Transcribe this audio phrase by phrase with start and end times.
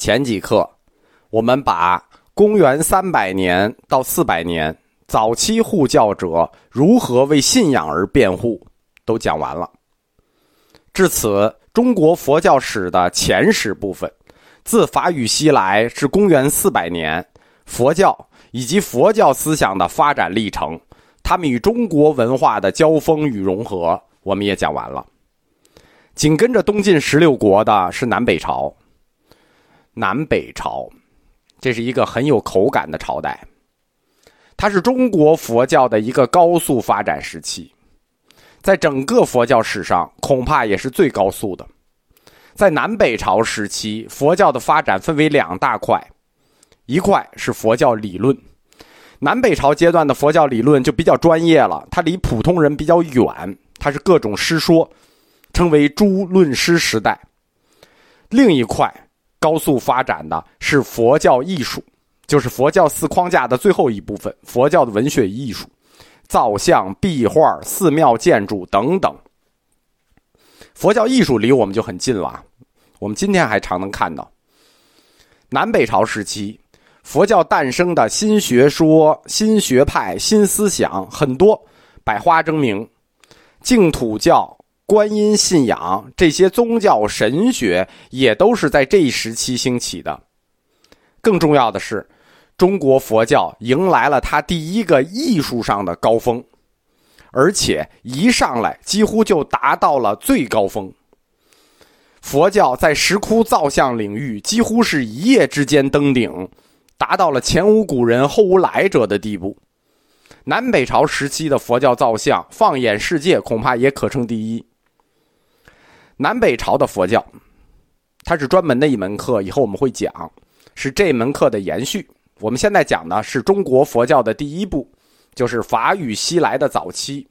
[0.00, 0.66] 前几课，
[1.28, 2.02] 我们把
[2.32, 4.74] 公元三百年到四百年
[5.06, 8.66] 早期护教者如何为信仰而辩护
[9.04, 9.70] 都讲完了。
[10.94, 14.10] 至此，中国佛教史的前史部分，
[14.64, 17.22] 自法语西来至公元四百年，
[17.66, 18.16] 佛教
[18.52, 20.80] 以及佛教思想的发展历程，
[21.22, 25.04] 他们与中国文化的交锋与融合，我们也讲完了。
[26.14, 28.74] 紧跟着东晋十六国的是南北朝。
[29.94, 30.88] 南北朝，
[31.60, 33.44] 这是一个很有口感的朝代。
[34.56, 37.72] 它是中国佛教的一个高速发展时期，
[38.62, 41.66] 在整个佛教史上恐怕也是最高速的。
[42.54, 46.00] 在南北朝时期，佛教的发展分为两大块，
[46.86, 48.36] 一块是佛教理论。
[49.18, 54.88] 南北朝阶段的佛教理论就比较专业了，它离普通人比较远，它是各种师说，
[55.52, 57.20] 称为诸论师时代。
[58.28, 58.94] 另一块。
[59.40, 61.82] 高速发展的是佛教艺术，
[62.26, 65.66] 就是佛教四框架的最后一部分——佛教的文学艺术、
[66.28, 69.12] 造像、壁画、寺庙建筑等等。
[70.74, 72.44] 佛教艺术离我们就很近了，
[72.98, 74.30] 我们今天还常能看到。
[75.48, 76.60] 南北朝时期，
[77.02, 81.60] 佛教诞生的新学说、新学派、新思想很多，
[82.04, 82.88] 百花争鸣，
[83.62, 84.54] 净土教。
[84.90, 90.24] 观音信仰这些宗教神学也都是在这一时期兴起的。
[91.20, 92.08] 更重要的是，
[92.58, 96.42] 中国佛教迎来了它第一个艺术上的高峰，
[97.30, 100.92] 而且一上来几乎就达到了最高峰。
[102.20, 106.48] 佛教在石窟造像领域几乎是一夜之间登顶，
[106.98, 109.56] 达到了前无古人后无来者的地步。
[110.46, 114.66] 南北朝时期的佛教造像，放眼世界恐怕也可称第一。
[116.22, 117.24] 南北朝的佛教，
[118.24, 120.12] 它是专门的一门课，以后我们会讲，
[120.74, 122.06] 是这门课的延续。
[122.40, 124.86] 我们现在讲的是中国佛教的第一步，
[125.34, 127.26] 就是法语西来的早期。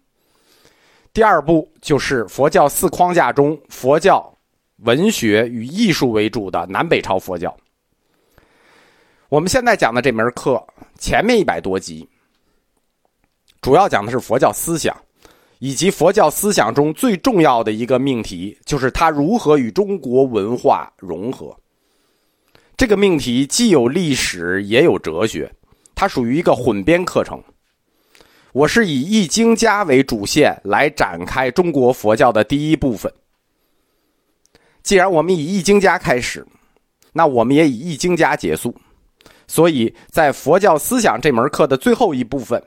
[1.14, 4.36] 第二步就是佛教四框架中佛教
[4.78, 7.56] 文学与艺术为主的南北朝佛教。
[9.28, 10.66] 我们现在讲的这门课
[10.98, 12.10] 前面一百多集，
[13.62, 15.00] 主要讲的是佛教思想。
[15.60, 21.56] 以及佛教思想中最重要的一个命题，就是它如何与中国文化融合。
[22.78, 25.54] 这个命题既有历史，也有哲学，
[25.94, 27.44] 它属于一个混编课程。
[28.54, 33.14] 我是以易经家为主线来展开中国佛教的第一部分。
[34.82, 36.46] 既然我们以易经家开始，
[37.12, 38.74] 那我们也以易经家结束。
[39.46, 42.64] 所以在佛教思想这门课的最后一部分。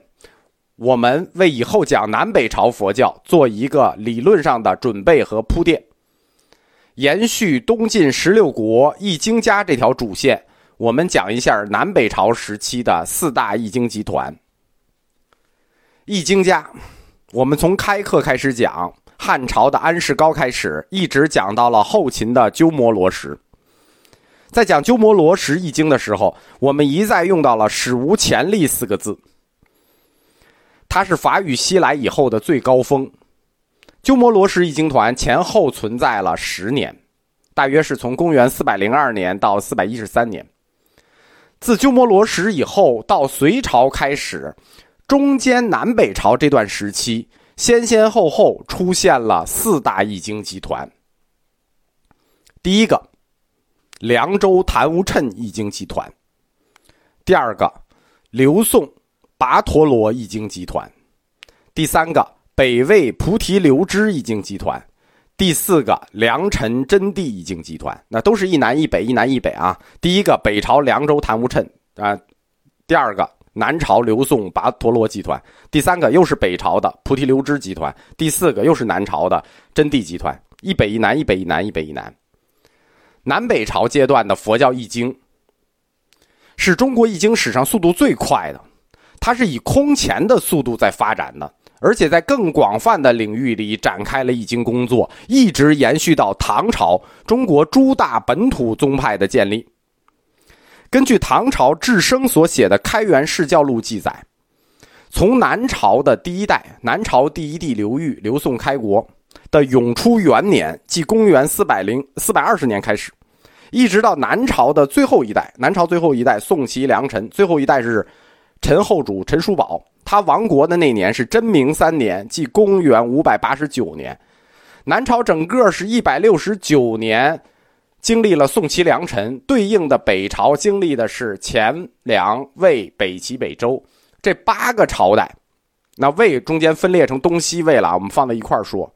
[0.76, 5.84] 我们为以后讲南北朝佛教做一个理论上的准备和铺垫，
[6.94, 10.44] 延续东晋十六国易经家这条主线，
[10.78, 14.34] 我们讲一下南北朝时期的四大易经集团。
[16.06, 16.68] 易经家，
[17.32, 23.38] 我们从开课开始讲，汉朝的安世高开始，一直讲到了后秦的鸠摩罗什。
[24.50, 29.16] 在讲鸠摩罗什易经的时候，我们一再用到了“史无前例”四个字。
[30.94, 33.10] 它是法语西来以后的最高峰，
[34.02, 36.94] 鸠摩罗什译经团前后存在了十年，
[37.54, 40.46] 大约是从公元四百零二年到四百一十三年。
[41.60, 44.54] 自鸠摩罗什以后到隋朝开始，
[45.08, 47.26] 中间南北朝这段时期，
[47.56, 50.86] 先先后后出现了四大译经集团。
[52.62, 53.02] 第一个，
[53.98, 56.06] 凉州昙无谶译经集团；
[57.24, 57.72] 第二个，
[58.28, 58.86] 刘宋。
[59.42, 60.88] 跋陀罗易经集团，
[61.74, 64.80] 第三个北魏菩提流支易经集团，
[65.36, 69.76] 第四个良辰真谛易经集团，那都是一南一北，一南一北啊。
[70.00, 72.16] 第一个北朝凉州昙无谶啊，
[72.86, 75.42] 第二个南朝刘宋跋陀罗集团，
[75.72, 82.14] 第三个又是北朝的菩提流支集团，第四个又是南朝的真谛集团，一北一南，一北一南，一北一南。
[83.24, 85.12] 南北朝阶段的佛教易经，
[86.56, 88.64] 是中国易经史上速度最快的。
[89.24, 99.64] 它是以空前的速度在发展的，而且在更广泛的领域里展开了易经工作，一直延续到唐朝，中国诸大本土宗派的建立。
[100.90, 104.12] 根据唐朝智生所写的《开元释教录》记载，
[105.08, 109.06] 从南朝的第一代南朝第一帝刘裕刘宋开国
[109.52, 113.12] 的永初元年，即公元四百零四百二十年开始，
[113.70, 118.04] 一直到南朝的最后一代南朝最后一代宋齐梁陈，最后一代是。
[118.62, 124.18] 陈后主陈叔宝，他亡国的那年是真明三年，即公元五百八十九年。
[124.84, 127.38] 南朝整个是一百六十九年，
[128.00, 133.82] 经历了宋齐梁陈，对应的北朝经历的是前梁魏北齐北周
[134.22, 135.30] 这八个朝代。
[135.96, 138.90] 那魏中间分裂成东西魏了，我们放在一块儿说。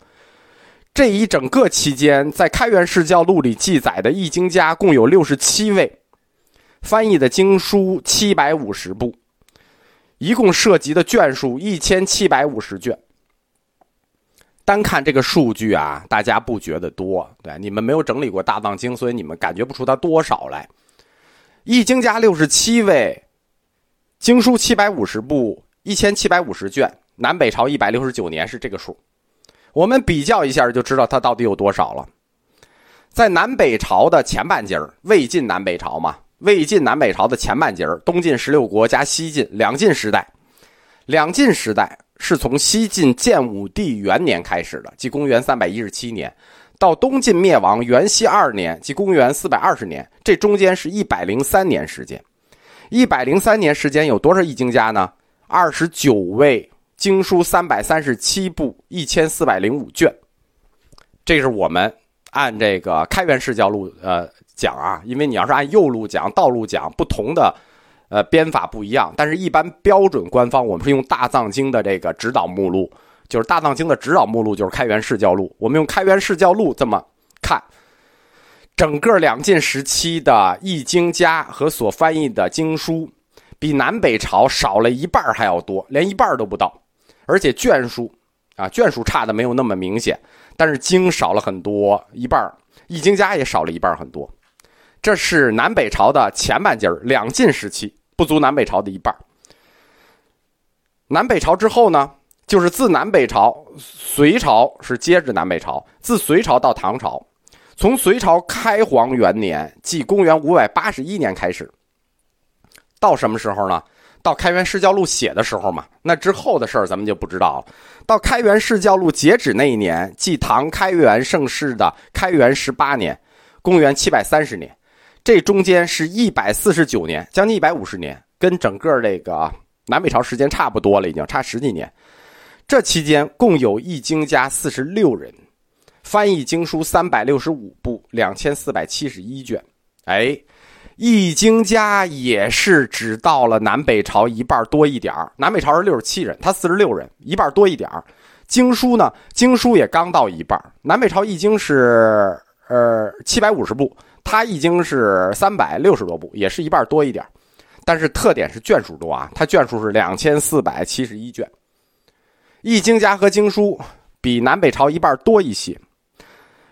[0.94, 5.98] 这一整个期间，在《开元释教录》里记载的易经家共有六十七位，
[6.80, 9.12] 翻译的经书七百五十部，
[10.18, 12.98] 一共涉及的卷数一千七百五十卷。
[14.64, 20.68] 单看这个数据啊，大家不觉得多，对，你们没有整理过大藏经，所以你们感觉不出它多少来。
[21.64, 23.24] 易经家六十七位，
[24.18, 25.62] 经书七百五十部。
[25.82, 28.98] 一千七百五十卷，南北朝一百六十九年是这个数，
[29.72, 32.08] 我们比较一下就知道它到底有多少了。
[33.08, 40.26] 在南北朝的前半截魏晋南北朝嘛，魏晋南北朝的前半截东晋十六国加西晋两晋时代，
[41.06, 46.34] 两晋时代是从西晋建武帝元年开始的，即公元三百一十七年，
[46.78, 52.22] 到东晋灭亡元熙二年，即公元四百二十年，这中间是一百零三年时间。
[52.90, 55.10] 一百零三年时间有多少易经家呢？
[55.48, 60.14] 二十九位经书三百三十七部一千四百零五卷，
[61.24, 61.92] 这是我们
[62.36, 67.54] 按这个开元释教录呃讲啊，因为你要是按右路讲、道路讲，不同的
[68.10, 69.12] 呃编法不一样。
[69.16, 72.90] 但是，一般标准官方我们是用大藏经的这个指导目录，
[73.26, 75.54] 就是大藏经的指导目录就是开元释教录。
[75.58, 77.02] 我们用开元释教录这么
[77.40, 77.62] 看，
[78.76, 83.10] 整个两晋时期的易经家和所翻译的经书。
[83.58, 86.82] 比南北朝少了一半还要多，连一半都不到，
[87.24, 88.12] 而且卷数
[88.54, 90.20] 啊，卷数差的没有那么明显，
[90.56, 92.52] 但是经少了很多，一半
[92.86, 94.30] 易经家也少了一半很多。
[95.02, 99.14] 这是南北朝的前半截两晋时期不足南北朝的一半。
[101.08, 102.10] 南北朝之后呢，
[102.46, 107.24] 就是自南北朝，隋朝是接着南北朝，自隋朝到唐朝，
[107.76, 111.70] 从隋朝开皇元年，即公元五百八十一年开始。
[112.98, 113.82] 到什么时候呢？
[114.26, 115.86] 到开元释教录写的时候嘛。
[116.02, 117.72] 那之后的事儿咱们就不知道了。
[118.04, 123.16] 到开元释教录截止那一年，即唐开元盛世的开元十八年，
[123.62, 124.76] 公元七百三十年，
[125.22, 129.48] 这中间是一百四十九年，将近一百五十年，跟整个这个
[129.86, 131.88] 南北朝时间差不多了，已经差十几年。
[132.66, 135.32] 这期间共有易经家四十六人，
[136.02, 139.62] 翻译经书三百六十五部，两千四百七十一卷。
[140.06, 140.36] 哎。
[140.96, 147.90] 易经家也是只到了南北朝一半多一点南北朝是六十七人，他四十六人，一半多一点
[148.46, 152.34] 经书呢，经书也刚到一半南北朝易经是
[152.68, 153.94] 呃七百五十部，
[154.24, 157.22] 他易经是三百六十多部，也是一半多一点
[157.84, 161.46] 但是特点是卷数多啊，他卷数是两千四百七十一卷。
[162.62, 163.78] 易经家和经书
[164.22, 165.78] 比南北朝一半多一些，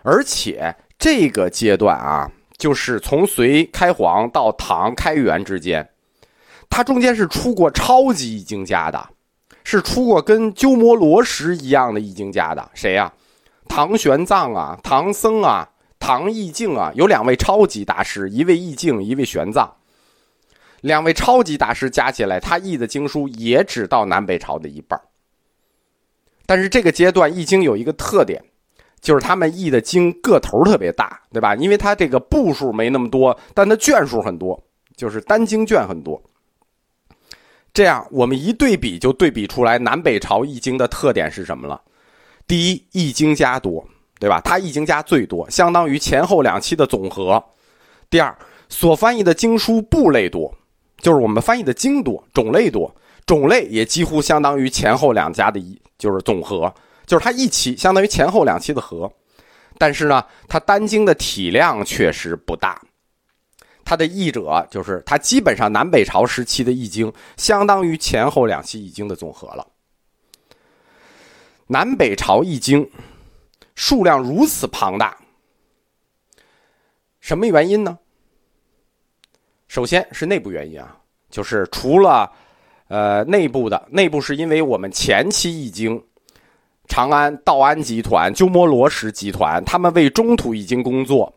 [0.03, 2.31] 而且这个阶段啊。
[2.56, 5.89] 就是从隋开皇到唐开元之间，
[6.71, 9.11] 他中间是出过超级易经家的，
[9.65, 12.71] 是出过跟鸠摩罗什一样的易经家的。
[12.75, 13.12] 谁呀？
[13.69, 15.69] 唐玄奘啊，唐僧啊，
[15.99, 19.69] 唐易净啊，有两位超级大师，一位易净，一位玄奘。
[20.81, 25.00] 两位超级大师加起来，他译的经书也只到南北朝的一半。
[26.47, 28.45] 但是这个阶段易经有一个特点。
[29.05, 31.55] 就是他们译的经个头特别大，对吧？
[31.56, 34.59] 因为它这个部数没那么多，但它卷数很多，
[34.97, 36.21] 就是单经卷很多。
[37.75, 41.78] 这样我们一对比，就对比出来南北朝易经的特点是什么了？
[42.47, 43.87] 第一，易经家多，
[44.19, 44.40] 对吧？
[44.40, 47.45] 它易经家最多，相当于前后两期的总和。
[48.09, 48.35] 第二，
[48.71, 50.50] 所翻译的经书部类多，
[50.97, 52.90] 就是我们翻译的经多，种类多，
[53.26, 56.73] 种类也几乎相当于前后两家的一就是总和。
[57.06, 59.12] 就是它一期相当于前后两期的和，
[59.78, 62.80] 但是呢，它单经的体量确实不大。
[63.84, 69.66] 它的译者就是它基本上南北朝时期的易经相当于前后两期易经的总和了。
[71.66, 72.90] 南北朝易经
[73.75, 75.14] 数量如此庞大，
[77.20, 77.99] 什么原因呢？
[79.68, 80.96] 首先是内部原因啊，
[81.28, 82.32] 就是除了
[82.88, 86.02] 呃内部的内部是因为我们前期易经。
[86.87, 91.33] 长安道安集团、鸠摩罗什集团，他们为中土易经工作，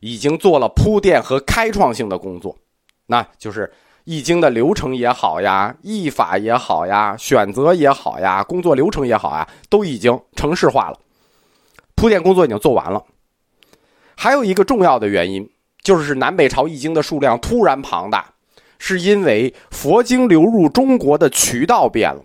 [0.00, 2.56] 已经做了铺垫和开创性的工作，
[3.06, 3.72] 那就是
[4.04, 10.98] 易经的流程也好呀，译法也好呀，选择也好呀，工作流程也好啊，都已经程式化了，
[11.94, 13.02] 铺垫工作已经做完了。
[14.16, 15.48] 还有一个重要的原因，
[15.82, 18.34] 就是南北朝易经的数量突然庞大，
[18.78, 22.20] 是因为佛经流入中国的渠道变了。